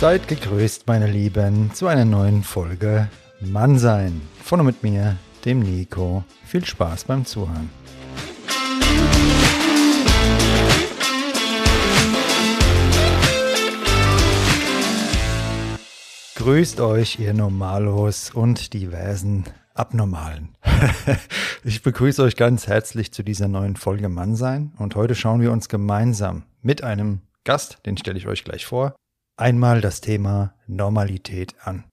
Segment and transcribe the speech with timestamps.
[0.00, 4.22] Seid gegrüßt, meine Lieben, zu einer neuen Folge Mannsein.
[4.42, 6.24] Von und mit mir, dem Nico.
[6.46, 7.68] Viel Spaß beim Zuhören.
[16.36, 19.44] Grüßt euch, ihr Normalos und diversen
[19.74, 20.56] Abnormalen.
[21.62, 25.68] ich begrüße euch ganz herzlich zu dieser neuen Folge Mannsein und heute schauen wir uns
[25.68, 28.94] gemeinsam mit einem Gast, den stelle ich euch gleich vor,
[29.40, 31.84] einmal das Thema Normalität an.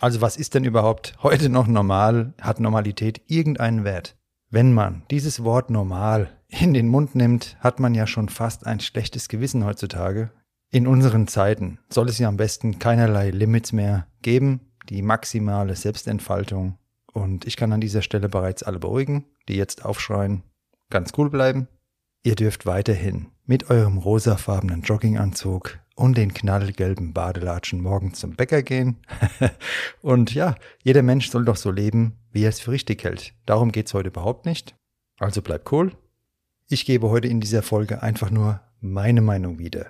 [0.00, 2.34] Also was ist denn überhaupt heute noch normal?
[2.40, 4.16] Hat Normalität irgendeinen Wert?
[4.50, 8.80] Wenn man dieses Wort normal in den Mund nimmt, hat man ja schon fast ein
[8.80, 10.30] schlechtes Gewissen heutzutage.
[10.70, 16.78] In unseren Zeiten soll es ja am besten keinerlei Limits mehr geben, die maximale Selbstentfaltung.
[17.12, 20.42] Und ich kann an dieser Stelle bereits alle beruhigen, die jetzt aufschreien,
[20.90, 21.68] ganz cool bleiben.
[22.22, 28.96] Ihr dürft weiterhin mit eurem rosafarbenen Jogginganzug und den knallgelben Badelatschen morgen zum Bäcker gehen.
[30.02, 33.34] und ja, jeder Mensch soll doch so leben, wie er es für richtig hält.
[33.46, 34.74] Darum geht's heute überhaupt nicht.
[35.18, 35.92] Also bleibt cool.
[36.68, 39.86] Ich gebe heute in dieser Folge einfach nur meine Meinung wieder.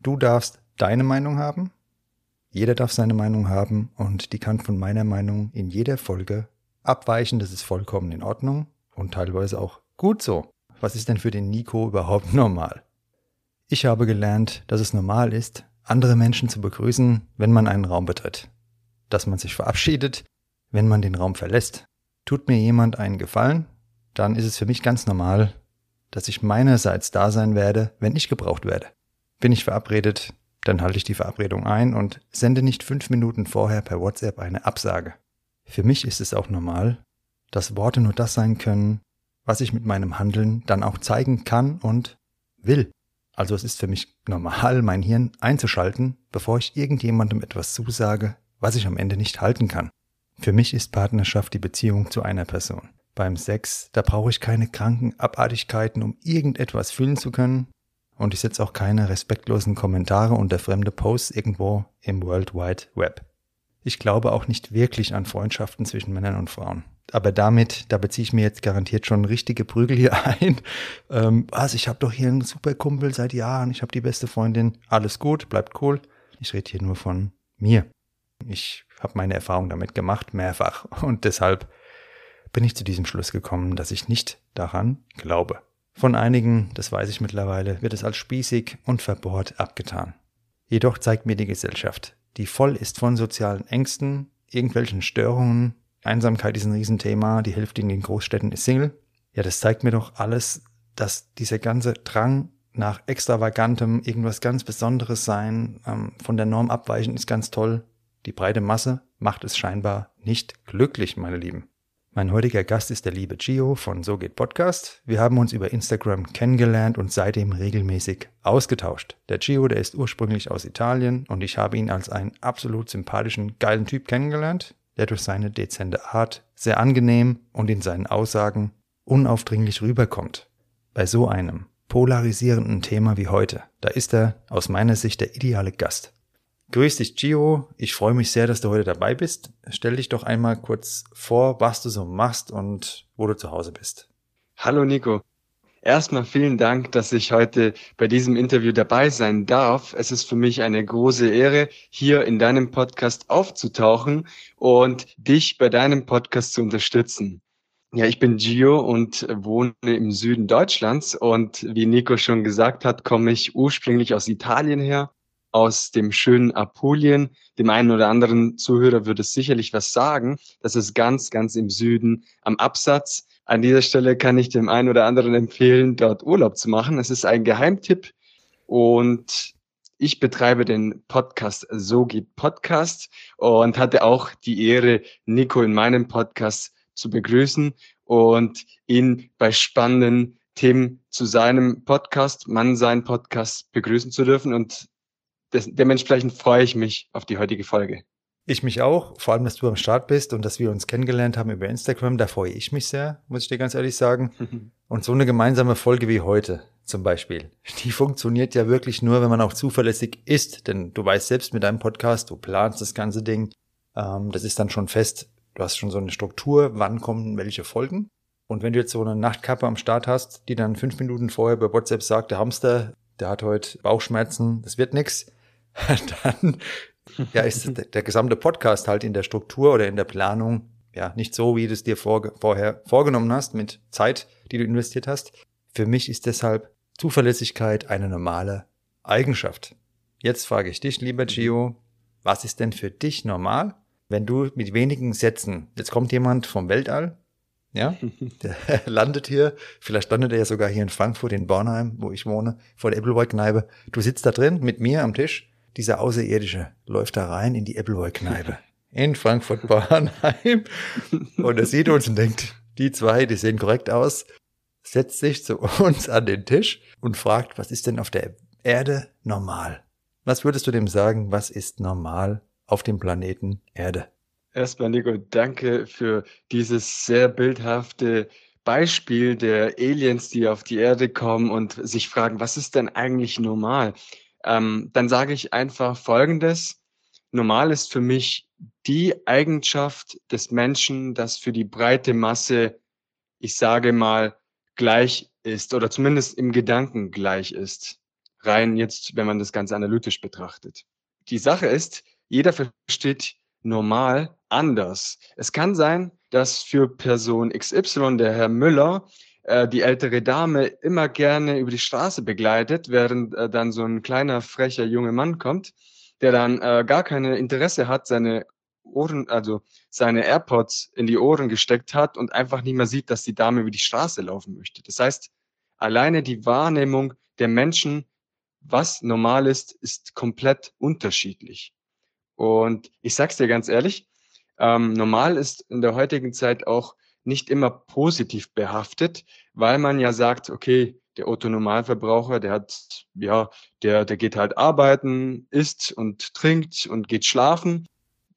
[0.00, 1.72] Du darfst deine Meinung haben.
[2.50, 6.48] Jeder darf seine Meinung haben und die kann von meiner Meinung in jeder Folge
[6.82, 7.38] abweichen.
[7.40, 11.50] Das ist vollkommen in Ordnung und teilweise auch gut so was ist denn für den
[11.50, 12.82] Nico überhaupt normal?
[13.72, 18.04] Ich habe gelernt, dass es normal ist, andere Menschen zu begrüßen, wenn man einen Raum
[18.04, 18.50] betritt.
[19.10, 20.24] Dass man sich verabschiedet,
[20.72, 21.86] wenn man den Raum verlässt.
[22.24, 23.66] Tut mir jemand einen Gefallen,
[24.12, 25.54] dann ist es für mich ganz normal,
[26.10, 28.88] dass ich meinerseits da sein werde, wenn ich gebraucht werde.
[29.38, 30.34] Bin ich verabredet,
[30.64, 34.64] dann halte ich die Verabredung ein und sende nicht fünf Minuten vorher per WhatsApp eine
[34.64, 35.14] Absage.
[35.64, 37.04] Für mich ist es auch normal,
[37.52, 39.00] dass Worte nur das sein können,
[39.44, 42.18] was ich mit meinem Handeln dann auch zeigen kann und
[42.60, 42.90] will.
[43.40, 48.76] Also es ist für mich normal, mein Hirn einzuschalten, bevor ich irgendjemandem etwas zusage, was
[48.76, 49.88] ich am Ende nicht halten kann.
[50.38, 52.90] Für mich ist Partnerschaft die Beziehung zu einer Person.
[53.14, 57.68] Beim Sex, da brauche ich keine kranken Abartigkeiten, um irgendetwas fühlen zu können.
[58.14, 63.24] Und ich setze auch keine respektlosen Kommentare unter fremde Posts irgendwo im World Wide Web.
[63.82, 66.84] Ich glaube auch nicht wirklich an Freundschaften zwischen Männern und Frauen
[67.14, 70.60] aber damit, da beziehe ich mir jetzt garantiert schon richtige Prügel hier ein.
[71.10, 74.26] Ähm, was, ich habe doch hier einen super Kumpel seit Jahren, ich habe die beste
[74.26, 76.00] Freundin, alles gut, bleibt cool.
[76.38, 77.86] Ich rede hier nur von mir.
[78.46, 80.86] Ich habe meine Erfahrung damit gemacht, mehrfach.
[81.02, 81.68] Und deshalb
[82.52, 85.60] bin ich zu diesem Schluss gekommen, dass ich nicht daran glaube.
[85.92, 90.14] Von einigen, das weiß ich mittlerweile, wird es als spießig und verbohrt abgetan.
[90.66, 96.64] Jedoch zeigt mir die Gesellschaft, die voll ist von sozialen Ängsten, irgendwelchen Störungen, Einsamkeit ist
[96.64, 98.98] ein Riesenthema, die Hälfte in den Großstädten ist Single.
[99.32, 100.64] Ja, das zeigt mir doch alles,
[100.96, 107.14] dass dieser ganze Drang nach extravagantem, irgendwas ganz Besonderes sein, ähm, von der Norm abweichen,
[107.14, 107.84] ist ganz toll.
[108.26, 111.68] Die breite Masse macht es scheinbar nicht glücklich, meine Lieben.
[112.12, 115.00] Mein heutiger Gast ist der liebe Gio von So geht Podcast.
[115.04, 119.16] Wir haben uns über Instagram kennengelernt und seitdem regelmäßig ausgetauscht.
[119.28, 123.58] Der Gio, der ist ursprünglich aus Italien und ich habe ihn als einen absolut sympathischen,
[123.60, 128.72] geilen Typ kennengelernt der durch seine dezente Art sehr angenehm und in seinen Aussagen
[129.04, 130.50] unaufdringlich rüberkommt.
[130.92, 135.72] Bei so einem polarisierenden Thema wie heute, da ist er aus meiner Sicht der ideale
[135.72, 136.12] Gast.
[136.72, 137.70] Grüß dich, Gio.
[137.78, 139.54] Ich freue mich sehr, dass du heute dabei bist.
[139.70, 143.72] Stell dich doch einmal kurz vor, was du so machst und wo du zu Hause
[143.72, 144.10] bist.
[144.58, 145.22] Hallo, Nico.
[145.82, 149.94] Erstmal vielen Dank, dass ich heute bei diesem Interview dabei sein darf.
[149.96, 155.70] Es ist für mich eine große Ehre, hier in deinem Podcast aufzutauchen und dich bei
[155.70, 157.40] deinem Podcast zu unterstützen.
[157.94, 163.02] Ja, ich bin Gio und wohne im Süden Deutschlands und wie Nico schon gesagt hat,
[163.02, 165.10] komme ich ursprünglich aus Italien her,
[165.50, 167.30] aus dem schönen Apulien.
[167.58, 170.38] Dem einen oder anderen Zuhörer würde es sicherlich was sagen.
[170.60, 173.26] Das ist ganz, ganz im Süden am Absatz.
[173.50, 177.00] An dieser Stelle kann ich dem einen oder anderen empfehlen, dort Urlaub zu machen.
[177.00, 178.12] Es ist ein Geheimtipp
[178.66, 179.54] und
[179.98, 186.06] ich betreibe den Podcast So geht Podcast und hatte auch die Ehre, Nico in meinem
[186.06, 187.74] Podcast zu begrüßen
[188.04, 194.86] und ihn bei spannenden Themen zu seinem Podcast, Mann sein Podcast begrüßen zu dürfen und
[195.52, 198.04] dementsprechend freue ich mich auf die heutige Folge.
[198.46, 201.36] Ich mich auch, vor allem, dass du am Start bist und dass wir uns kennengelernt
[201.36, 204.32] haben über Instagram, da freue ich mich sehr, muss ich dir ganz ehrlich sagen.
[204.88, 207.52] Und so eine gemeinsame Folge wie heute zum Beispiel,
[207.84, 211.62] die funktioniert ja wirklich nur, wenn man auch zuverlässig ist, denn du weißt selbst mit
[211.62, 213.52] deinem Podcast, du planst das ganze Ding,
[213.94, 217.62] ähm, das ist dann schon fest, du hast schon so eine Struktur, wann kommen welche
[217.62, 218.08] Folgen.
[218.48, 221.56] Und wenn du jetzt so eine Nachtkappe am Start hast, die dann fünf Minuten vorher
[221.56, 225.30] bei WhatsApp sagt, der Hamster, der hat heute Bauchschmerzen, das wird nix,
[226.24, 226.56] dann
[227.32, 231.12] ja, ist der, der gesamte Podcast halt in der Struktur oder in der Planung ja
[231.16, 235.06] nicht so, wie du es dir vor, vorher vorgenommen hast mit Zeit, die du investiert
[235.06, 235.32] hast.
[235.74, 238.66] Für mich ist deshalb Zuverlässigkeit eine normale
[239.02, 239.76] Eigenschaft.
[240.18, 241.76] Jetzt frage ich dich, lieber Gio,
[242.22, 243.74] was ist denn für dich normal,
[244.08, 247.16] wenn du mit wenigen Sätzen, jetzt kommt jemand vom Weltall,
[247.72, 247.96] ja,
[248.42, 252.26] der landet hier, vielleicht landet er ja sogar hier in Frankfurt, in Bornheim, wo ich
[252.26, 253.68] wohne, vor der Appleboy-Kneipe.
[253.92, 257.78] Du sitzt da drin mit mir am Tisch, dieser Außerirdische läuft da rein in die
[257.78, 258.58] Appleboy-Kneipe
[258.90, 260.64] in Frankfurt-Bornheim
[261.36, 264.24] und er sieht uns und denkt, die zwei, die sehen korrekt aus,
[264.82, 269.08] setzt sich zu uns an den Tisch und fragt, was ist denn auf der Erde
[269.22, 269.84] normal?
[270.24, 274.08] Was würdest du dem sagen, was ist normal auf dem Planeten Erde?
[274.52, 278.28] Erstmal, Nico, danke für dieses sehr bildhafte
[278.64, 283.38] Beispiel der Aliens, die auf die Erde kommen und sich fragen, was ist denn eigentlich
[283.38, 283.94] normal?
[284.44, 286.80] Ähm, dann sage ich einfach Folgendes.
[287.32, 288.48] Normal ist für mich
[288.86, 292.80] die Eigenschaft des Menschen, das für die breite Masse,
[293.38, 294.36] ich sage mal,
[294.74, 297.98] gleich ist oder zumindest im Gedanken gleich ist.
[298.40, 300.84] Rein jetzt, wenn man das Ganze analytisch betrachtet.
[301.28, 305.18] Die Sache ist, jeder versteht normal anders.
[305.36, 309.06] Es kann sein, dass für Person XY, der Herr Müller,
[309.50, 314.02] äh, die ältere Dame immer gerne über die Straße begleitet, während äh, dann so ein
[314.02, 315.74] kleiner, frecher junger Mann kommt,
[316.20, 318.46] der dann äh, gar keine Interesse hat, seine
[318.84, 323.24] Ohren, also seine AirPods in die Ohren gesteckt hat und einfach nicht mehr sieht, dass
[323.24, 324.82] die Dame über die Straße laufen möchte.
[324.84, 325.30] Das heißt,
[325.76, 328.04] alleine die Wahrnehmung der Menschen,
[328.60, 331.74] was normal ist, ist komplett unterschiedlich.
[332.36, 334.06] Und ich sag's dir ganz ehrlich,
[334.58, 336.94] ähm, normal ist in der heutigen Zeit auch
[337.24, 343.50] nicht immer positiv behaftet, weil man ja sagt, okay, der Otto-Normalverbraucher, der hat, ja,
[343.82, 347.86] der, der geht halt arbeiten, isst und trinkt und geht schlafen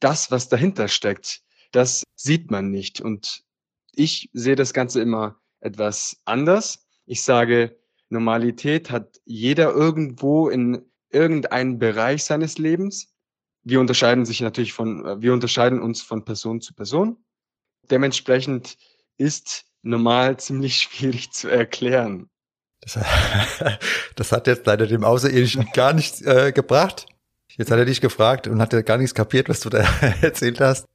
[0.03, 1.41] das, was dahinter steckt,
[1.71, 2.99] das sieht man nicht.
[2.99, 3.43] Und
[3.93, 6.85] ich sehe das Ganze immer etwas anders.
[7.05, 7.79] Ich sage,
[8.09, 13.13] Normalität hat jeder irgendwo in irgendeinem Bereich seines Lebens.
[13.63, 17.22] Wir unterscheiden sich natürlich von, wir unterscheiden uns von Person zu Person.
[17.89, 18.77] Dementsprechend
[19.17, 22.29] ist normal ziemlich schwierig zu erklären.
[22.81, 22.99] Das,
[24.15, 27.05] das hat jetzt leider dem Außerirdischen gar nichts äh, gebracht.
[27.49, 29.79] Jetzt hat er dich gefragt und hat gar nichts kapiert, was du da
[30.21, 30.87] erzählt hast.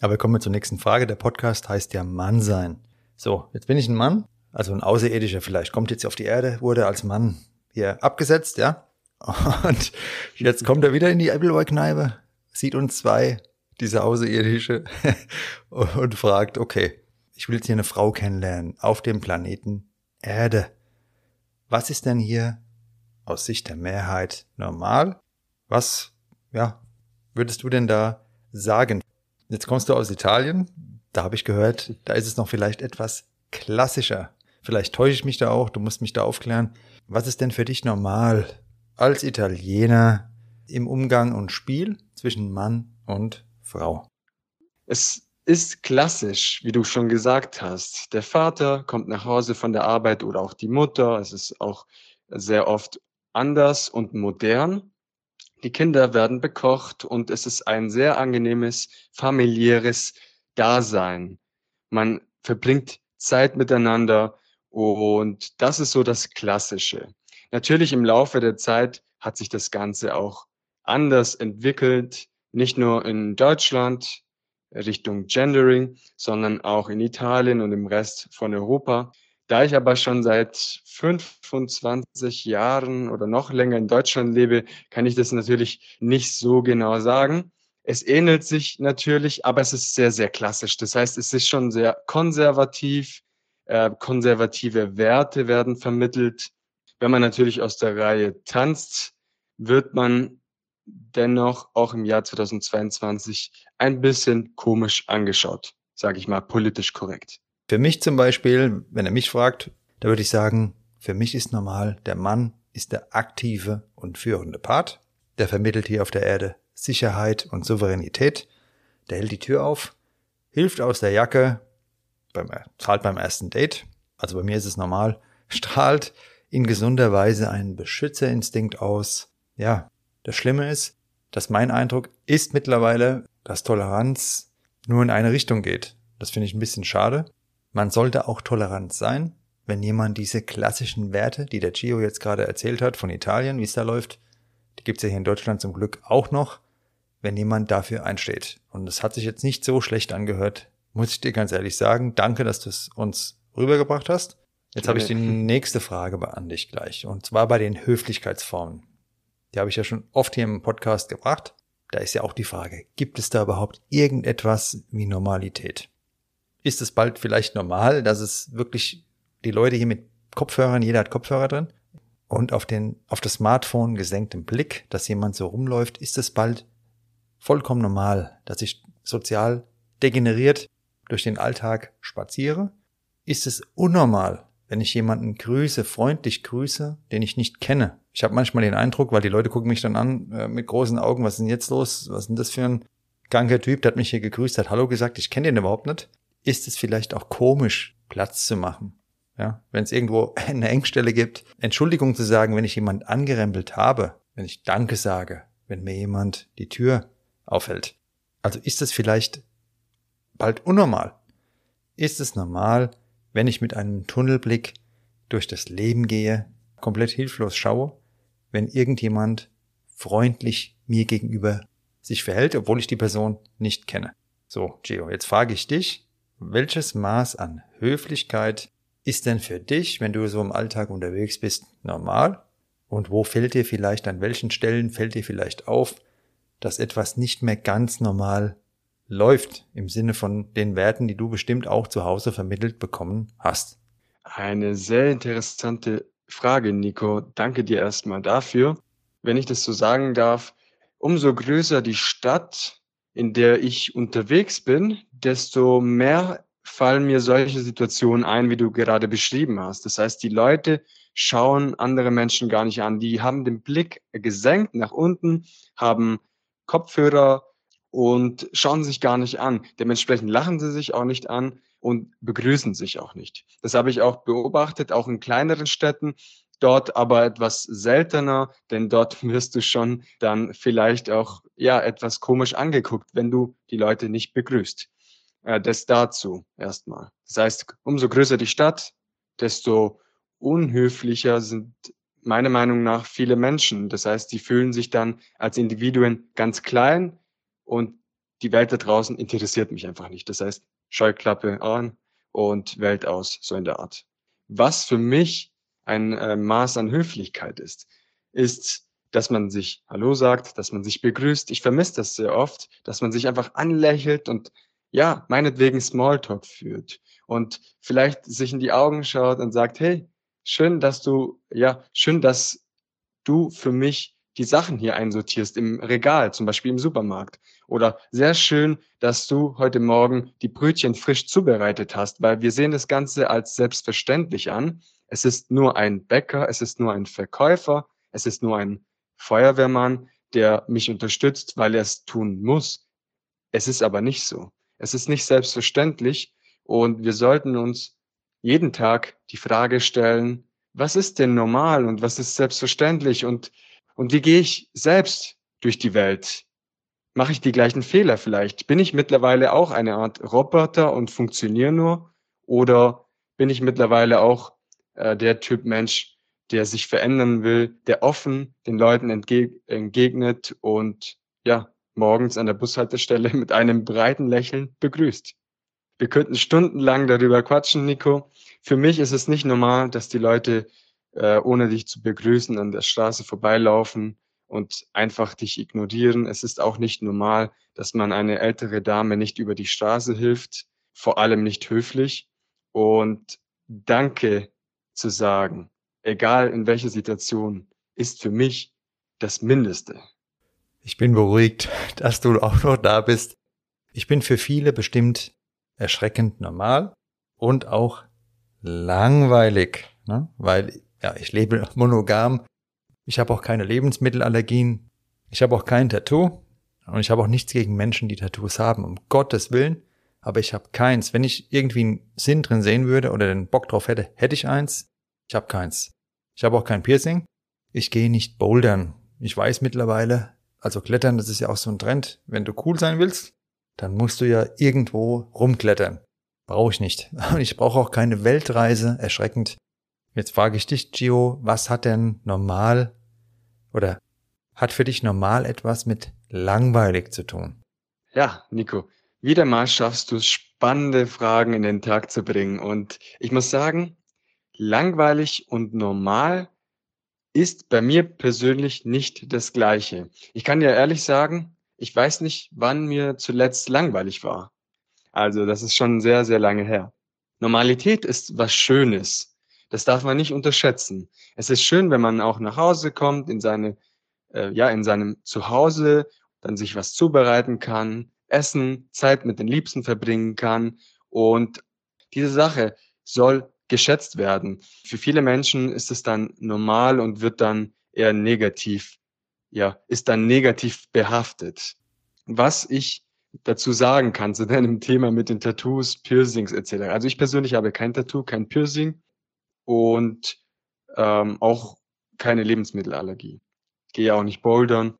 [0.00, 1.06] Aber kommen wir zur nächsten Frage.
[1.06, 2.80] Der Podcast heißt ja Mann sein.
[3.16, 6.58] So, jetzt bin ich ein Mann, also ein Außerirdischer vielleicht, kommt jetzt auf die Erde,
[6.60, 7.36] wurde als Mann
[7.72, 8.88] hier abgesetzt, ja.
[9.62, 9.92] Und
[10.34, 12.16] jetzt kommt er wieder in die Appleboy-Kneipe,
[12.52, 13.40] sieht uns zwei,
[13.80, 14.84] diese Außerirdische,
[15.70, 17.00] und fragt, okay,
[17.34, 19.90] ich will jetzt hier eine Frau kennenlernen auf dem Planeten
[20.20, 20.70] Erde.
[21.68, 22.58] Was ist denn hier
[23.24, 25.22] aus Sicht der Mehrheit normal
[25.72, 26.12] was,
[26.52, 26.82] ja,
[27.34, 29.00] würdest du denn da sagen?
[29.48, 30.70] Jetzt kommst du aus Italien,
[31.14, 34.34] da habe ich gehört, da ist es noch vielleicht etwas klassischer.
[34.62, 36.74] Vielleicht täusche ich mich da auch, du musst mich da aufklären.
[37.08, 38.46] Was ist denn für dich normal
[38.96, 40.30] als Italiener
[40.66, 44.10] im Umgang und Spiel zwischen Mann und Frau?
[44.86, 48.12] Es ist klassisch, wie du schon gesagt hast.
[48.12, 51.18] Der Vater kommt nach Hause von der Arbeit oder auch die Mutter.
[51.18, 51.86] Es ist auch
[52.28, 53.00] sehr oft
[53.32, 54.92] anders und modern.
[55.64, 60.14] Die Kinder werden bekocht und es ist ein sehr angenehmes familiäres
[60.54, 61.38] Dasein.
[61.90, 67.14] Man verbringt Zeit miteinander und das ist so das Klassische.
[67.52, 70.46] Natürlich im Laufe der Zeit hat sich das Ganze auch
[70.82, 74.22] anders entwickelt, nicht nur in Deutschland
[74.74, 79.12] Richtung Gendering, sondern auch in Italien und im Rest von Europa.
[79.48, 85.14] Da ich aber schon seit 25 Jahren oder noch länger in Deutschland lebe, kann ich
[85.14, 87.52] das natürlich nicht so genau sagen.
[87.82, 90.76] Es ähnelt sich natürlich, aber es ist sehr, sehr klassisch.
[90.76, 93.20] Das heißt, es ist schon sehr konservativ.
[93.66, 96.48] Äh, konservative Werte werden vermittelt.
[97.00, 99.12] Wenn man natürlich aus der Reihe tanzt,
[99.58, 100.41] wird man
[100.86, 107.40] dennoch auch im Jahr 2022 ein bisschen komisch angeschaut, sage ich mal politisch korrekt.
[107.68, 109.70] Für mich zum Beispiel, wenn er mich fragt,
[110.00, 114.58] da würde ich sagen, für mich ist normal, der Mann ist der aktive und führende
[114.58, 115.00] Part.
[115.38, 118.48] Der vermittelt hier auf der Erde Sicherheit und Souveränität.
[119.10, 119.94] Der hält die Tür auf,
[120.50, 121.60] hilft aus der Jacke,
[122.32, 123.86] beim, zahlt beim ersten Date.
[124.16, 126.12] Also bei mir ist es normal, strahlt
[126.48, 129.32] in gesunder Weise einen Beschützerinstinkt aus.
[129.56, 129.90] Ja,
[130.22, 130.96] das Schlimme ist,
[131.30, 134.52] dass mein Eindruck ist mittlerweile, dass Toleranz
[134.86, 135.96] nur in eine Richtung geht.
[136.18, 137.24] Das finde ich ein bisschen schade.
[137.72, 139.34] Man sollte auch tolerant sein,
[139.66, 143.64] wenn jemand diese klassischen Werte, die der Gio jetzt gerade erzählt hat, von Italien, wie
[143.64, 144.20] es da läuft,
[144.78, 146.60] die gibt's ja hier in Deutschland zum Glück auch noch,
[147.20, 148.60] wenn jemand dafür einsteht.
[148.70, 152.14] Und es hat sich jetzt nicht so schlecht angehört, muss ich dir ganz ehrlich sagen.
[152.14, 154.36] Danke, dass du es uns rübergebracht hast.
[154.74, 157.06] Jetzt habe ich die nächste Frage an dich gleich.
[157.06, 158.82] Und zwar bei den Höflichkeitsformen.
[159.54, 161.54] Die habe ich ja schon oft hier im Podcast gebracht.
[161.90, 165.90] Da ist ja auch die Frage, gibt es da überhaupt irgendetwas wie Normalität?
[166.62, 169.04] Ist es bald vielleicht normal, dass es wirklich
[169.44, 171.68] die Leute hier mit Kopfhörern, jeder hat Kopfhörer drin,
[172.28, 176.66] und auf den, auf das Smartphone gesenktem Blick, dass jemand so rumläuft, ist es bald
[177.38, 179.66] vollkommen normal, dass ich sozial
[180.02, 180.70] degeneriert
[181.08, 182.72] durch den Alltag spaziere?
[183.26, 187.98] Ist es unnormal, wenn ich jemanden grüße, freundlich grüße, den ich nicht kenne?
[188.14, 190.98] Ich habe manchmal den Eindruck, weil die Leute gucken mich dann an äh, mit großen
[190.98, 192.08] Augen, was ist denn jetzt los?
[192.10, 192.84] Was ist denn das für ein
[193.28, 196.08] kranker Typ, der hat mich hier gegrüßt, hat Hallo gesagt, ich kenne den überhaupt nicht.
[196.42, 198.98] Ist es vielleicht auch komisch, Platz zu machen?
[199.36, 204.14] Ja, wenn es irgendwo eine Engstelle gibt, Entschuldigung zu sagen, wenn ich jemand angerempelt habe,
[204.36, 207.10] wenn ich Danke sage, wenn mir jemand die Tür
[207.44, 207.96] aufhält.
[208.40, 209.42] Also ist es vielleicht
[210.32, 211.14] bald unnormal?
[211.94, 212.92] Ist es normal,
[213.32, 214.74] wenn ich mit einem Tunnelblick
[215.28, 216.46] durch das Leben gehe,
[216.80, 217.96] komplett hilflos schaue,
[218.50, 219.50] wenn irgendjemand
[219.86, 221.62] freundlich mir gegenüber
[222.00, 224.12] sich verhält, obwohl ich die Person nicht kenne?
[224.48, 226.06] So, Gio, jetzt frage ich dich,
[226.38, 228.70] welches Maß an Höflichkeit
[229.04, 232.42] ist denn für dich, wenn du so im Alltag unterwegs bist, normal?
[232.88, 235.94] Und wo fällt dir vielleicht, an welchen Stellen fällt dir vielleicht auf,
[236.60, 238.56] dass etwas nicht mehr ganz normal
[239.08, 243.78] läuft im Sinne von den Werten, die du bestimmt auch zu Hause vermittelt bekommen hast?
[244.24, 247.20] Eine sehr interessante Frage, Nico.
[247.20, 248.78] Danke dir erstmal dafür.
[249.22, 250.54] Wenn ich das so sagen darf,
[250.98, 252.80] umso größer die Stadt,
[253.14, 259.08] in der ich unterwegs bin, desto mehr fallen mir solche Situationen ein, wie du gerade
[259.08, 259.84] beschrieben hast.
[259.84, 260.82] Das heißt, die Leute
[261.12, 263.00] schauen andere Menschen gar nicht an.
[263.00, 265.44] Die haben den Blick gesenkt nach unten,
[265.76, 266.20] haben
[266.66, 267.42] Kopfhörer
[267.92, 269.64] und schauen sich gar nicht an.
[269.78, 273.44] Dementsprechend lachen sie sich auch nicht an und begrüßen sich auch nicht.
[273.60, 276.14] Das habe ich auch beobachtet, auch in kleineren Städten.
[276.58, 282.54] Dort aber etwas seltener, denn dort wirst du schon dann vielleicht auch ja etwas komisch
[282.54, 284.88] angeguckt, wenn du die Leute nicht begrüßt.
[285.42, 287.10] Äh, das dazu erstmal.
[287.28, 288.94] Das heißt, umso größer die Stadt,
[289.38, 290.00] desto
[290.38, 291.74] unhöflicher sind
[292.22, 293.90] meiner Meinung nach viele Menschen.
[293.90, 297.18] Das heißt, die fühlen sich dann als Individuen ganz klein
[297.64, 297.98] und
[298.42, 300.28] die Welt da draußen interessiert mich einfach nicht.
[300.28, 301.96] Das heißt, Scheuklappe an
[302.32, 304.04] und Welt aus, so in der Art.
[304.48, 305.52] Was für mich
[305.84, 307.86] ein äh, Maß an Höflichkeit ist,
[308.32, 311.50] ist, dass man sich Hallo sagt, dass man sich begrüßt.
[311.50, 314.52] Ich vermisse das sehr oft, dass man sich einfach anlächelt und
[314.90, 320.08] ja, meinetwegen Smalltalk führt und vielleicht sich in die Augen schaut und sagt, hey,
[320.44, 322.64] schön, dass du, ja, schön, dass
[323.24, 327.38] du für mich die Sachen hier einsortierst im Regal, zum Beispiel im Supermarkt.
[327.66, 332.70] Oder sehr schön, dass du heute Morgen die Brötchen frisch zubereitet hast, weil wir sehen
[332.70, 334.82] das Ganze als selbstverständlich an.
[335.06, 338.84] Es ist nur ein Bäcker, es ist nur ein Verkäufer, es ist nur ein
[339.16, 342.88] Feuerwehrmann, der mich unterstützt, weil er es tun muss.
[343.50, 344.50] Es ist aber nicht so.
[344.78, 346.34] Es ist nicht selbstverständlich
[346.64, 347.98] und wir sollten uns
[348.40, 353.52] jeden Tag die Frage stellen, was ist denn normal und was ist selbstverständlich und,
[353.94, 356.44] und wie gehe ich selbst durch die Welt?
[357.14, 358.66] Mache ich die gleichen Fehler vielleicht?
[358.66, 362.14] Bin ich mittlerweile auch eine Art Roboter und funktioniere nur?
[362.46, 363.06] Oder
[363.36, 364.52] bin ich mittlerweile auch
[364.94, 366.16] äh, der Typ Mensch,
[366.50, 372.54] der sich verändern will, der offen den Leuten entgeg entgegnet und ja, morgens an der
[372.54, 375.34] Bushaltestelle mit einem breiten Lächeln begrüßt.
[375.98, 378.30] Wir könnten stundenlang darüber quatschen, Nico.
[378.62, 380.66] Für mich ist es nicht normal, dass die Leute,
[381.12, 386.26] äh, ohne dich zu begrüßen, an der Straße vorbeilaufen und einfach dich ignorieren.
[386.26, 390.66] Es ist auch nicht normal, dass man eine ältere Dame nicht über die Straße hilft,
[390.92, 392.28] vor allem nicht höflich.
[392.72, 393.38] Und
[393.68, 394.52] Danke
[394.92, 395.70] zu sagen,
[396.02, 398.74] egal in welcher Situation, ist für mich
[399.18, 400.00] das Mindeste.
[400.80, 403.38] Ich bin beruhigt, dass du auch noch da bist.
[403.92, 405.34] Ich bin für viele bestimmt
[405.76, 406.94] erschreckend normal
[407.36, 408.04] und auch
[408.60, 410.28] langweilig, ne?
[410.38, 412.44] weil ja, ich lebe monogam.
[413.04, 414.90] Ich habe auch keine Lebensmittelallergien.
[415.30, 416.42] Ich habe auch kein Tattoo.
[416.86, 419.82] Und ich habe auch nichts gegen Menschen, die Tattoos haben, um Gottes Willen.
[420.20, 421.12] Aber ich habe keins.
[421.12, 424.48] Wenn ich irgendwie einen Sinn drin sehen würde oder den Bock drauf hätte, hätte ich
[424.48, 424.88] eins.
[425.28, 425.92] Ich habe keins.
[426.34, 427.24] Ich habe auch kein Piercing.
[427.72, 428.94] Ich gehe nicht bouldern.
[429.18, 432.20] Ich weiß mittlerweile, also Klettern, das ist ja auch so ein Trend.
[432.26, 433.32] Wenn du cool sein willst,
[433.76, 436.00] dann musst du ja irgendwo rumklettern.
[436.46, 437.10] Brauche ich nicht.
[437.32, 439.56] Und ich brauche auch keine Weltreise, erschreckend.
[440.14, 442.94] Jetzt frage ich dich, Gio, was hat denn normal
[443.72, 443.98] oder
[444.54, 447.62] hat für dich normal etwas mit langweilig zu tun?
[448.12, 448.88] Ja, Nico,
[449.22, 452.58] wieder mal schaffst du es, spannende Fragen in den Tag zu bringen.
[452.58, 453.96] Und ich muss sagen,
[454.52, 456.50] langweilig und normal
[457.32, 460.10] ist bei mir persönlich nicht das Gleiche.
[460.34, 464.52] Ich kann dir ehrlich sagen, ich weiß nicht, wann mir zuletzt langweilig war.
[465.10, 466.92] Also das ist schon sehr, sehr lange her.
[467.40, 469.31] Normalität ist was Schönes.
[469.72, 471.08] Das darf man nicht unterschätzen.
[471.34, 473.78] Es ist schön, wenn man auch nach Hause kommt, in seine,
[474.34, 476.06] äh, ja, in seinem Zuhause,
[476.42, 480.78] dann sich was zubereiten kann, essen, Zeit mit den Liebsten verbringen kann.
[481.08, 481.64] Und
[482.12, 484.60] diese Sache soll geschätzt werden.
[484.84, 488.98] Für viele Menschen ist es dann normal und wird dann eher negativ,
[489.48, 491.76] ja, ist dann negativ behaftet.
[492.26, 493.06] Was ich
[493.44, 496.90] dazu sagen kann zu deinem Thema mit den Tattoos, Piercings etc.
[496.90, 499.00] Also ich persönlich habe kein Tattoo, kein Piercing
[499.64, 500.38] und
[500.96, 501.78] ähm, auch
[502.18, 503.40] keine Lebensmittelallergie.
[503.92, 504.94] Gehe auch nicht bouldern.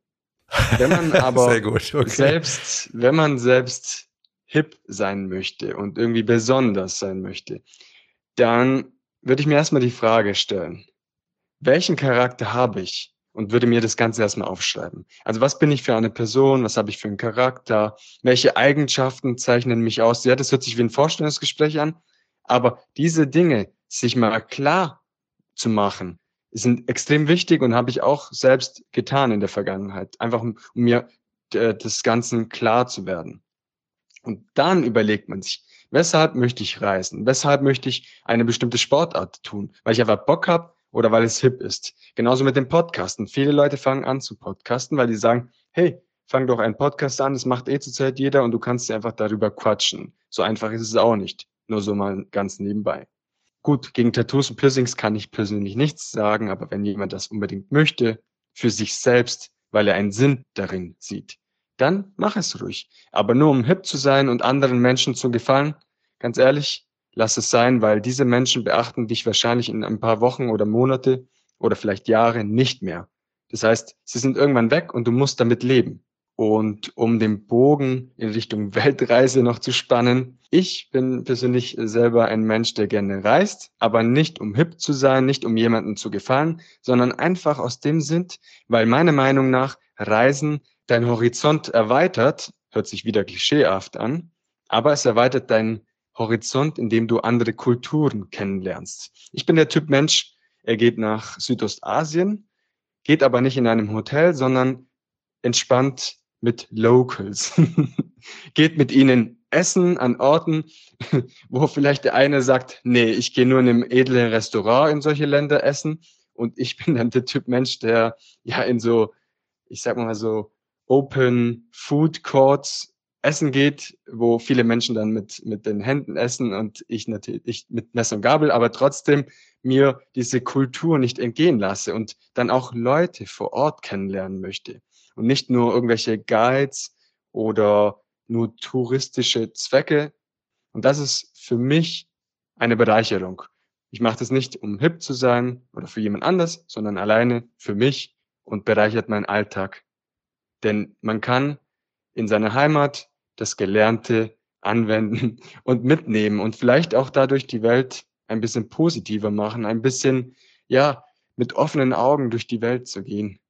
[0.78, 2.08] Wenn man aber okay.
[2.08, 4.08] selbst, wenn man selbst
[4.44, 7.62] hip sein möchte und irgendwie besonders sein möchte,
[8.36, 8.92] dann
[9.22, 10.84] würde ich mir erstmal die Frage stellen,
[11.60, 13.10] welchen Charakter habe ich?
[13.34, 15.06] Und würde mir das Ganze erstmal aufschreiben.
[15.24, 16.64] Also was bin ich für eine Person?
[16.64, 17.96] Was habe ich für einen Charakter?
[18.22, 20.22] Welche Eigenschaften zeichnen mich aus?
[20.24, 21.96] Ja, das hört sich wie ein Vorstellungsgespräch an.
[22.44, 25.02] Aber diese Dinge sich mal klar
[25.54, 26.18] zu machen,
[26.50, 30.20] sind extrem wichtig und habe ich auch selbst getan in der Vergangenheit.
[30.20, 31.08] Einfach um, um mir
[31.54, 33.42] äh, des Ganzen klar zu werden.
[34.22, 37.26] Und dann überlegt man sich, Weshalb möchte ich reisen?
[37.26, 39.74] Weshalb möchte ich eine bestimmte Sportart tun?
[39.84, 41.92] Weil ich einfach Bock habe oder weil es hip ist.
[42.14, 43.26] Genauso mit dem Podcasten.
[43.26, 47.34] Viele Leute fangen an zu podcasten, weil die sagen, hey, fang doch einen Podcast an,
[47.34, 50.14] das macht eh zurzeit jeder und du kannst einfach darüber quatschen.
[50.30, 51.46] So einfach ist es auch nicht.
[51.66, 53.06] Nur so mal ganz nebenbei.
[53.62, 57.70] Gut, gegen Tattoos und Piercings kann ich persönlich nichts sagen, aber wenn jemand das unbedingt
[57.70, 58.20] möchte,
[58.52, 61.36] für sich selbst, weil er einen Sinn darin sieht,
[61.76, 62.90] dann mach es ruhig.
[63.12, 65.76] Aber nur um hip zu sein und anderen Menschen zu gefallen,
[66.18, 70.50] ganz ehrlich, lass es sein, weil diese Menschen beachten dich wahrscheinlich in ein paar Wochen
[70.50, 71.26] oder Monate
[71.58, 73.08] oder vielleicht Jahre nicht mehr.
[73.48, 76.04] Das heißt, sie sind irgendwann weg und du musst damit leben.
[76.34, 82.42] Und um den Bogen in Richtung Weltreise noch zu spannen, ich bin persönlich selber ein
[82.42, 86.60] Mensch, der gerne reist, aber nicht um hip zu sein, nicht um jemanden zu gefallen,
[86.82, 88.28] sondern einfach aus dem Sinn,
[88.68, 94.30] weil meiner Meinung nach Reisen dein Horizont erweitert, hört sich wieder klischeehaft an,
[94.68, 95.86] aber es erweitert deinen
[96.18, 99.10] Horizont, indem du andere Kulturen kennenlernst.
[99.32, 100.34] Ich bin der Typ Mensch,
[100.64, 102.46] er geht nach Südostasien,
[103.04, 104.86] geht aber nicht in einem Hotel, sondern
[105.40, 107.58] entspannt mit Locals.
[108.54, 110.64] geht mit ihnen essen an Orten,
[111.48, 115.26] wo vielleicht der eine sagt, nee, ich gehe nur in einem edlen Restaurant in solche
[115.26, 116.00] Länder essen.
[116.34, 119.14] Und ich bin dann der Typ Mensch, der ja in so,
[119.68, 120.52] ich sag mal so,
[120.86, 126.84] Open Food Courts essen geht, wo viele Menschen dann mit, mit den Händen essen und
[126.88, 129.26] ich natürlich ich mit Messer und Gabel, aber trotzdem
[129.62, 134.82] mir diese Kultur nicht entgehen lasse und dann auch Leute vor Ort kennenlernen möchte
[135.16, 136.96] und nicht nur irgendwelche Guides
[137.32, 140.12] oder nur touristische Zwecke.
[140.72, 142.08] Und das ist für mich
[142.56, 143.42] eine Bereicherung.
[143.90, 147.74] Ich mache das nicht, um hip zu sein oder für jemand anders, sondern alleine für
[147.74, 149.84] mich und bereichert meinen Alltag
[150.62, 151.58] denn man kann
[152.14, 158.40] in seiner Heimat das Gelernte anwenden und mitnehmen und vielleicht auch dadurch die Welt ein
[158.40, 160.36] bisschen positiver machen, ein bisschen,
[160.68, 161.04] ja,
[161.36, 163.40] mit offenen Augen durch die Welt zu gehen.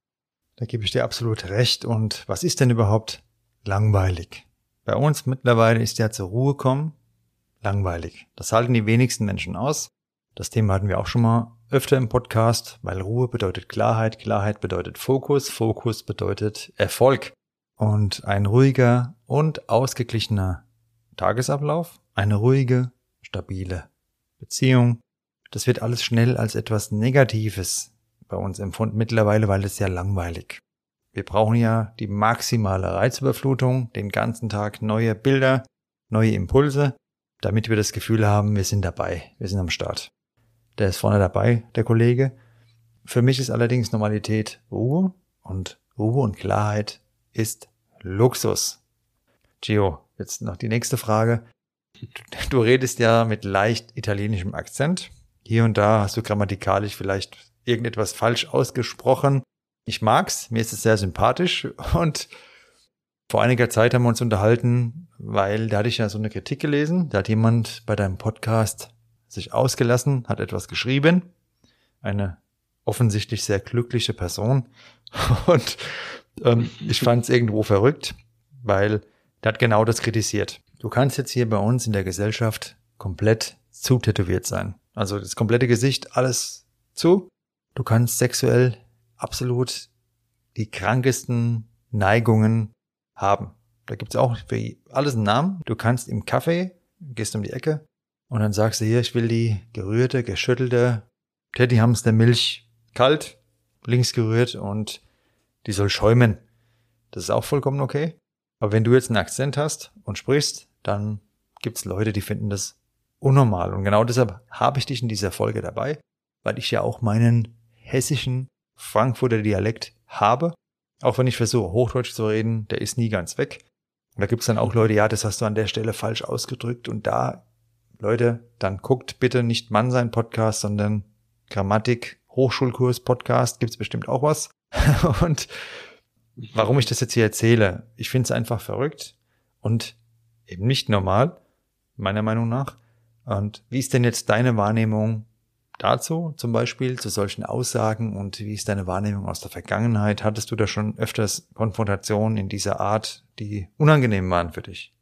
[0.57, 1.85] Da gebe ich dir absolut recht.
[1.85, 3.23] Und was ist denn überhaupt
[3.65, 4.47] langweilig?
[4.85, 6.93] Bei uns mittlerweile ist ja zur Ruhe kommen
[7.63, 8.27] langweilig.
[8.37, 9.89] Das halten die wenigsten Menschen aus.
[10.35, 14.61] Das Thema hatten wir auch schon mal öfter im Podcast, weil Ruhe bedeutet Klarheit, Klarheit
[14.61, 17.33] bedeutet Fokus, Fokus bedeutet Erfolg.
[17.77, 20.67] Und ein ruhiger und ausgeglichener
[21.17, 23.89] Tagesablauf, eine ruhige, stabile
[24.39, 25.01] Beziehung,
[25.51, 27.93] das wird alles schnell als etwas Negatives
[28.33, 30.59] bei uns empfunden mittlerweile, weil es ja langweilig.
[31.15, 35.63] Wir brauchen ja die maximale Reizüberflutung, den ganzen Tag neue Bilder,
[36.09, 36.97] neue Impulse,
[37.41, 40.11] damit wir das Gefühl haben, wir sind dabei, wir sind am Start
[40.79, 42.33] der ist vorne dabei, der Kollege.
[43.05, 47.01] Für mich ist allerdings Normalität Ruhe und Ruhe und Klarheit
[47.33, 47.69] ist
[48.01, 48.83] Luxus.
[49.61, 51.45] Gio, jetzt noch die nächste Frage.
[52.51, 55.11] Du redest ja mit leicht italienischem Akzent.
[55.47, 59.43] Hier und da hast du grammatikalisch vielleicht irgendetwas falsch ausgesprochen.
[59.85, 62.29] Ich mag's, mir ist es sehr sympathisch und
[63.29, 66.61] vor einiger Zeit haben wir uns unterhalten, weil da hatte ich ja so eine Kritik
[66.61, 67.09] gelesen.
[67.09, 68.91] Da hat jemand bei deinem Podcast
[69.27, 71.33] sich ausgelassen, hat etwas geschrieben,
[72.03, 72.37] eine
[72.85, 74.69] offensichtlich sehr glückliche Person.
[75.47, 75.79] Und
[76.45, 78.15] ähm, ich fand es irgendwo verrückt,
[78.63, 79.01] weil
[79.43, 80.61] der hat genau das kritisiert.
[80.79, 84.75] Du kannst jetzt hier bei uns in der Gesellschaft komplett zutätowiert sein.
[84.95, 87.29] Also das komplette Gesicht, alles zu.
[87.75, 88.77] Du kannst sexuell
[89.17, 89.89] absolut
[90.57, 92.73] die krankesten Neigungen
[93.17, 93.53] haben.
[93.87, 95.63] Da gibt's auch für alles einen Namen.
[95.65, 97.85] Du kannst im Kaffee, gehst um die Ecke
[98.29, 101.03] und dann sagst du hier, ich will die gerührte, geschüttelte
[101.55, 103.39] Teddy Hamster Milch kalt,
[103.85, 105.03] links gerührt und
[105.67, 106.39] die soll schäumen.
[107.11, 108.17] Das ist auch vollkommen okay.
[108.59, 111.21] Aber wenn du jetzt einen Akzent hast und sprichst, dann
[111.63, 112.81] gibt's Leute, die finden das
[113.19, 113.75] unnormal.
[113.75, 115.99] Und genau deshalb habe ich dich in dieser Folge dabei,
[116.43, 117.57] weil ich ja auch meinen
[117.93, 120.55] hessischen Frankfurter Dialekt habe.
[121.03, 123.65] Auch wenn ich versuche, Hochdeutsch zu reden, der ist nie ganz weg.
[124.15, 126.89] Und da gibt's dann auch Leute, ja, das hast du an der Stelle falsch ausgedrückt.
[126.89, 127.47] Und da,
[127.99, 131.05] Leute, dann guckt bitte nicht Mann sein Podcast, sondern
[131.51, 134.51] Grammatik, Hochschulkurs Podcast, gibt's bestimmt auch was.
[135.23, 135.49] und
[136.55, 139.17] warum ich das jetzt hier erzähle, ich finde es einfach verrückt
[139.61, 139.97] und
[140.47, 141.41] eben nicht normal,
[141.97, 142.77] meiner Meinung nach.
[143.25, 145.27] Und wie ist denn jetzt deine Wahrnehmung
[145.79, 150.25] dazu, zum Beispiel zu solchen Aussagen und wie ist deine Wahrnehmung aus der Vergangenheit?
[150.25, 154.95] Hattest du da schon öfters Konfrontationen in dieser Art, die unangenehm waren für dich?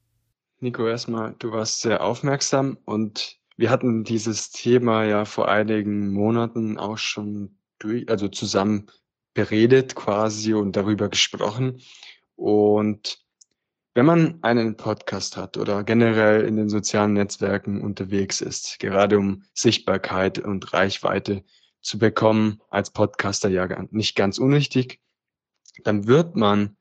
[0.61, 6.79] Nico, erstmal, du warst sehr aufmerksam und wir hatten dieses Thema ja vor einigen Monaten
[6.79, 8.87] auch schon durch, also zusammen
[9.35, 11.81] beredet quasi und darüber gesprochen.
[12.37, 13.19] Und
[13.95, 19.45] wenn man einen Podcast hat oder generell in den sozialen Netzwerken unterwegs ist, gerade um
[19.53, 21.45] Sichtbarkeit und Reichweite
[21.81, 25.01] zu bekommen, als Podcaster ja nicht ganz unwichtig,
[25.83, 26.77] dann wird man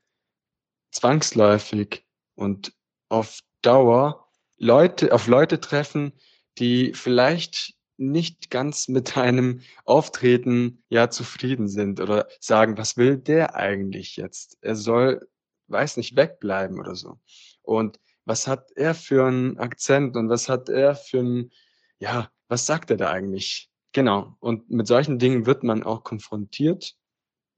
[0.91, 2.73] zwangsläufig und
[3.09, 6.13] auf Dauer Leute, auf Leute treffen,
[6.57, 13.55] die vielleicht nicht ganz mit deinem Auftreten ja zufrieden sind oder sagen, was will der
[13.55, 14.57] eigentlich jetzt?
[14.61, 15.27] Er soll,
[15.69, 17.19] weiß nicht, wegbleiben oder so.
[17.61, 21.51] Und was hat er für einen Akzent und was hat er für ein,
[21.99, 23.69] ja, was sagt er da eigentlich?
[23.91, 24.35] Genau.
[24.39, 26.95] Und mit solchen Dingen wird man auch konfrontiert.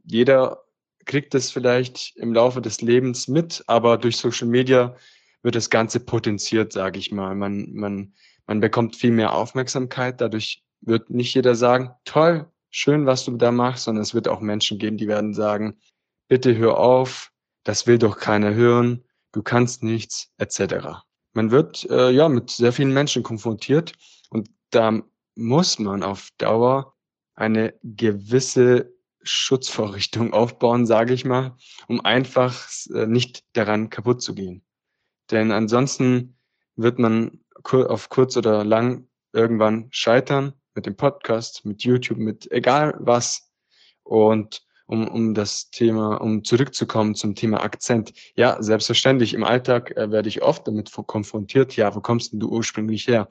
[0.03, 0.63] Jeder
[1.05, 4.95] kriegt es vielleicht im Laufe des Lebens mit, aber durch Social Media
[5.41, 7.35] wird das Ganze potenziert, sage ich mal.
[7.35, 8.13] Man, man
[8.51, 10.19] man bekommt viel mehr Aufmerksamkeit.
[10.19, 14.41] Dadurch wird nicht jeder sagen, toll, schön, was du da machst, sondern es wird auch
[14.41, 15.77] Menschen geben, die werden sagen,
[16.27, 17.30] bitte hör auf,
[17.63, 21.03] das will doch keiner hören, du kannst nichts, etc.
[21.33, 23.93] Man wird äh, ja mit sehr vielen Menschen konfrontiert
[24.29, 25.01] und da
[25.35, 26.95] muss man auf Dauer
[27.35, 28.93] eine gewisse
[29.23, 31.55] Schutzvorrichtung aufbauen, sage ich mal,
[31.87, 34.63] um einfach äh, nicht daran kaputt zu gehen.
[35.29, 36.37] Denn ansonsten
[36.75, 42.95] wird man auf kurz oder lang irgendwann scheitern mit dem Podcast, mit YouTube, mit egal
[42.99, 43.51] was.
[44.03, 48.11] Und um, um das Thema, um zurückzukommen zum Thema Akzent.
[48.35, 52.49] Ja, selbstverständlich, im Alltag äh, werde ich oft damit konfrontiert, ja, wo kommst denn du
[52.49, 53.29] ursprünglich her?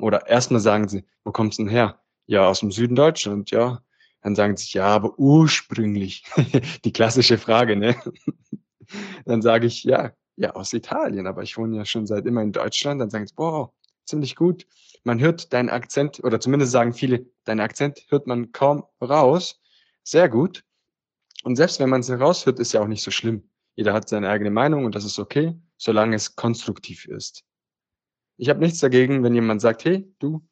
[0.00, 2.00] Oder erstmal sagen sie, wo kommst du denn her?
[2.26, 3.82] Ja, aus dem Süden Deutschland, ja.
[4.22, 6.24] Dann sagen sie, ja, aber ursprünglich.
[6.84, 7.94] Die klassische Frage, ne?
[9.26, 12.52] Dann sage ich, ja, ja, aus Italien, aber ich wohne ja schon seit immer in
[12.52, 13.02] Deutschland.
[13.02, 13.70] Dann sagen sie, boah,
[14.06, 14.66] ziemlich gut.
[15.04, 19.60] Man hört deinen Akzent, oder zumindest sagen viele, deinen Akzent hört man kaum raus.
[20.04, 20.64] Sehr gut.
[21.42, 23.48] Und selbst wenn man es raushört, ist ja auch nicht so schlimm.
[23.74, 27.44] Jeder hat seine eigene Meinung und das ist okay, solange es konstruktiv ist.
[28.36, 30.46] Ich habe nichts dagegen, wenn jemand sagt, hey, du,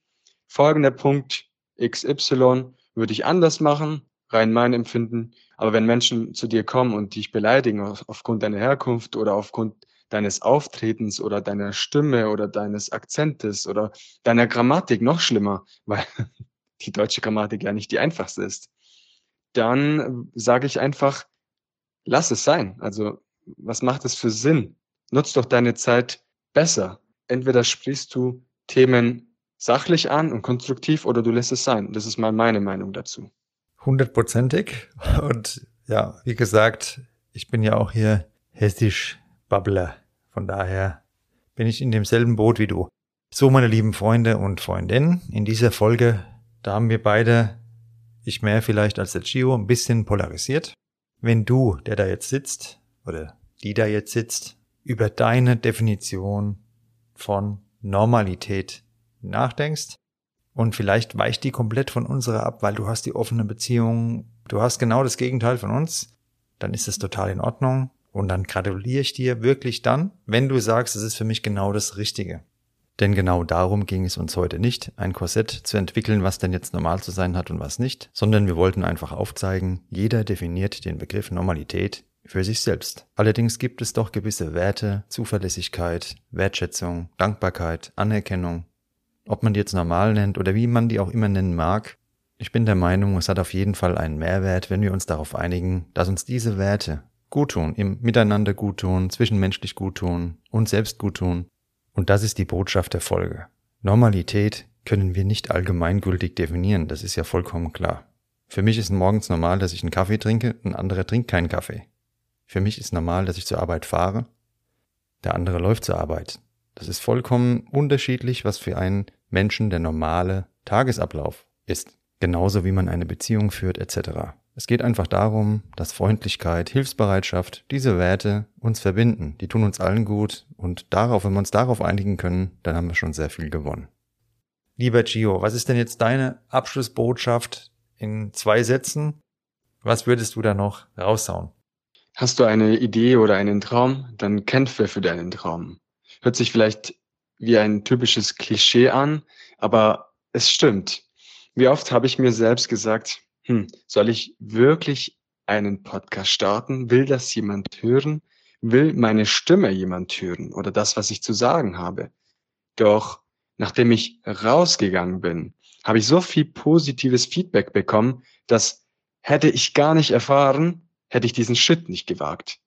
[0.46, 1.46] folgender Punkt
[1.81, 5.33] XY würde ich anders machen, rein mein Empfinden.
[5.57, 10.42] Aber wenn Menschen zu dir kommen und dich beleidigen aufgrund deiner Herkunft oder aufgrund deines
[10.42, 16.05] Auftretens oder deiner Stimme oder deines Akzentes oder deiner Grammatik noch schlimmer, weil
[16.83, 18.70] die deutsche Grammatik ja nicht die einfachste ist,
[19.52, 21.26] dann sage ich einfach,
[22.04, 22.76] lass es sein.
[22.80, 23.20] Also
[23.56, 24.76] was macht es für Sinn?
[25.10, 27.00] Nutz doch deine Zeit besser.
[27.28, 31.92] Entweder sprichst du Themen sachlich an und konstruktiv oder du lässt es sein.
[31.92, 33.30] Das ist mal meine Meinung dazu.
[33.84, 34.88] Hundertprozentig.
[35.22, 37.00] Und ja, wie gesagt,
[37.32, 39.96] ich bin ja auch hier hessisch Babbler.
[40.30, 41.02] Von daher
[41.54, 42.88] bin ich in demselben Boot wie du.
[43.32, 46.24] So, meine lieben Freunde und Freundinnen, in dieser Folge,
[46.62, 47.60] da haben wir beide,
[48.24, 50.74] ich mehr vielleicht als der Gio, ein bisschen polarisiert.
[51.20, 56.59] Wenn du, der da jetzt sitzt, oder die da jetzt sitzt, über deine Definition
[57.14, 58.83] von Normalität
[59.20, 59.96] nachdenkst,
[60.52, 64.61] und vielleicht weicht die komplett von unserer ab, weil du hast die offene Beziehung, du
[64.61, 66.16] hast genau das Gegenteil von uns,
[66.59, 67.90] dann ist es total in Ordnung.
[68.12, 71.72] Und dann gratuliere ich dir wirklich dann, wenn du sagst, es ist für mich genau
[71.72, 72.42] das Richtige.
[73.00, 76.74] Denn genau darum ging es uns heute nicht, ein Korsett zu entwickeln, was denn jetzt
[76.74, 80.98] normal zu sein hat und was nicht, sondern wir wollten einfach aufzeigen, jeder definiert den
[80.98, 83.06] Begriff Normalität für sich selbst.
[83.16, 88.66] Allerdings gibt es doch gewisse Werte, Zuverlässigkeit, Wertschätzung, Dankbarkeit, Anerkennung,
[89.26, 91.96] ob man die jetzt normal nennt oder wie man die auch immer nennen mag.
[92.36, 95.34] Ich bin der Meinung, es hat auf jeden Fall einen Mehrwert, wenn wir uns darauf
[95.34, 101.46] einigen, dass uns diese Werte guttun, im Miteinander guttun, zwischenmenschlich guttun, uns selbst guttun
[101.92, 103.46] und das ist die Botschaft der Folge.
[103.83, 108.07] Normalität können wir nicht allgemeingültig definieren, das ist ja vollkommen klar.
[108.48, 111.85] Für mich ist morgens normal, dass ich einen Kaffee trinke, ein anderer trinkt keinen Kaffee.
[112.46, 114.26] Für mich ist normal, dass ich zur Arbeit fahre,
[115.22, 116.40] der andere läuft zur Arbeit.
[116.74, 121.96] Das ist vollkommen unterschiedlich, was für einen Menschen der normale Tagesablauf ist.
[122.20, 124.35] Genauso wie man eine Beziehung führt etc.
[124.54, 129.37] Es geht einfach darum, dass Freundlichkeit, Hilfsbereitschaft, diese Werte uns verbinden.
[129.40, 132.88] Die tun uns allen gut und darauf, wenn wir uns darauf einigen können, dann haben
[132.88, 133.88] wir schon sehr viel gewonnen.
[134.76, 139.20] Lieber Gio, was ist denn jetzt deine Abschlussbotschaft in zwei Sätzen?
[139.83, 141.50] Was würdest du da noch raushauen?
[142.16, 145.78] Hast du eine Idee oder einen Traum, dann kämpfe für deinen Traum.
[146.20, 146.94] Hört sich vielleicht
[147.38, 149.22] wie ein typisches Klischee an,
[149.56, 151.02] aber es stimmt.
[151.54, 156.90] Wie oft habe ich mir selbst gesagt, hm, soll ich wirklich einen Podcast starten?
[156.90, 158.22] Will das jemand hören?
[158.60, 162.12] Will meine Stimme jemand hören oder das, was ich zu sagen habe?
[162.76, 163.20] Doch
[163.56, 168.86] nachdem ich rausgegangen bin, habe ich so viel positives Feedback bekommen, dass
[169.22, 172.60] hätte ich gar nicht erfahren, hätte ich diesen Schritt nicht gewagt.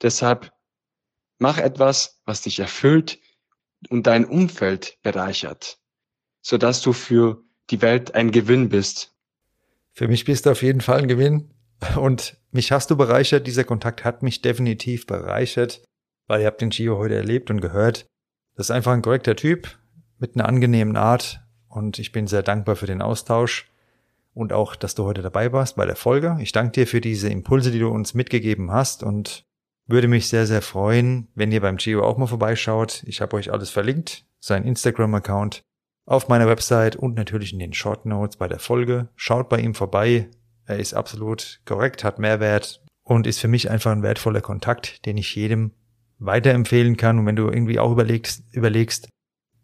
[0.00, 0.52] Deshalb
[1.38, 3.20] mach etwas, was dich erfüllt
[3.88, 5.78] und dein Umfeld bereichert,
[6.40, 9.12] sodass du für die Welt ein Gewinn bist
[9.92, 11.50] für mich bist du auf jeden Fall ein Gewinn.
[11.96, 13.46] Und mich hast du bereichert.
[13.46, 15.82] Dieser Kontakt hat mich definitiv bereichert,
[16.26, 18.06] weil ihr habt den Gio heute erlebt und gehört.
[18.56, 19.78] Das ist einfach ein korrekter Typ
[20.18, 21.40] mit einer angenehmen Art.
[21.68, 23.70] Und ich bin sehr dankbar für den Austausch
[24.34, 26.38] und auch, dass du heute dabei warst bei der Folge.
[26.40, 29.44] Ich danke dir für diese Impulse, die du uns mitgegeben hast und
[29.86, 33.02] würde mich sehr, sehr freuen, wenn ihr beim Gio auch mal vorbeischaut.
[33.06, 35.62] Ich habe euch alles verlinkt, sein Instagram-Account
[36.04, 39.08] auf meiner Website und natürlich in den Short Notes bei der Folge.
[39.16, 40.28] Schaut bei ihm vorbei.
[40.64, 45.16] Er ist absolut korrekt, hat Mehrwert und ist für mich einfach ein wertvoller Kontakt, den
[45.16, 45.72] ich jedem
[46.18, 47.18] weiterempfehlen kann.
[47.18, 49.08] Und wenn du irgendwie auch überlegst, überlegst,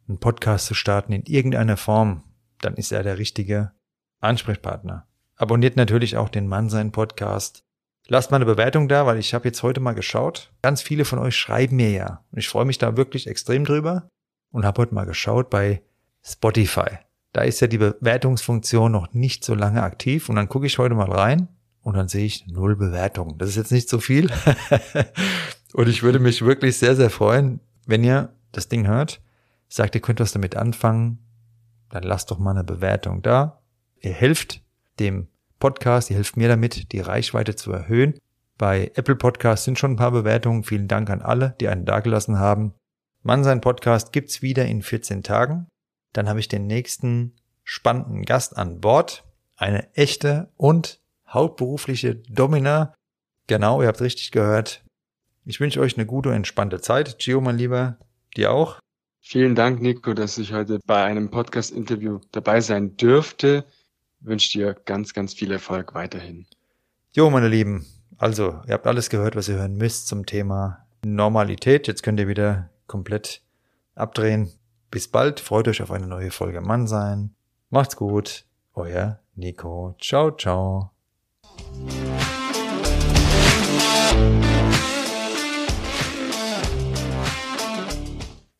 [0.09, 2.25] einen Podcast zu starten in irgendeiner Form,
[2.61, 3.73] dann ist er der richtige
[4.21, 5.07] Ansprechpartner.
[5.37, 7.63] Abonniert natürlich auch den Mannsein Podcast.
[8.09, 10.53] Lasst mal eine Bewertung da, weil ich habe jetzt heute mal geschaut.
[10.63, 12.25] Ganz viele von euch schreiben mir ja.
[12.33, 14.09] Und ich freue mich da wirklich extrem drüber
[14.51, 15.83] und habe heute mal geschaut bei
[16.29, 16.99] Spotify.
[17.33, 20.95] Da ist ja die Bewertungsfunktion noch nicht so lange aktiv und dann gucke ich heute
[20.95, 21.49] mal rein
[21.83, 23.39] und dann sehe ich null Bewertungen.
[23.39, 24.31] Das ist jetzt nicht so viel.
[25.75, 29.21] und ich würde mich wirklich sehr, sehr freuen, wenn ihr das Ding hört,
[29.69, 31.19] sagt, ihr könnt was damit anfangen,
[31.91, 33.61] dann lasst doch mal eine Bewertung da.
[34.01, 34.63] Ihr helft
[34.99, 38.15] dem Podcast, ihr helft mir damit, die Reichweite zu erhöhen.
[38.57, 40.65] Bei Apple Podcasts sind schon ein paar Bewertungen.
[40.65, 42.75] Vielen Dank an alle, die einen dagelassen haben.
[43.23, 45.67] Mann, sein Podcast gibt's wieder in 14 Tagen.
[46.13, 49.25] Dann habe ich den nächsten spannenden Gast an Bord.
[49.57, 52.95] Eine echte und hauptberufliche Domina.
[53.47, 54.85] Genau, ihr habt richtig gehört.
[55.45, 57.19] Ich wünsche euch eine gute und entspannte Zeit.
[57.19, 57.99] Gio, mein Lieber,
[58.37, 58.79] dir auch.
[59.21, 63.65] Vielen Dank, Nico, dass ich heute bei einem Podcast-Interview dabei sein dürfte.
[64.21, 66.47] Ich wünsche dir ganz, ganz viel Erfolg weiterhin.
[67.13, 67.87] Jo, meine Lieben.
[68.17, 71.87] Also, ihr habt alles gehört, was ihr hören müsst zum Thema Normalität.
[71.87, 73.43] Jetzt könnt ihr wieder komplett
[73.95, 74.51] abdrehen.
[74.91, 77.35] Bis bald, freut euch auf eine neue Folge Mann sein.
[77.71, 79.95] Macht's gut, euer Nico.
[80.01, 80.91] Ciao, ciao.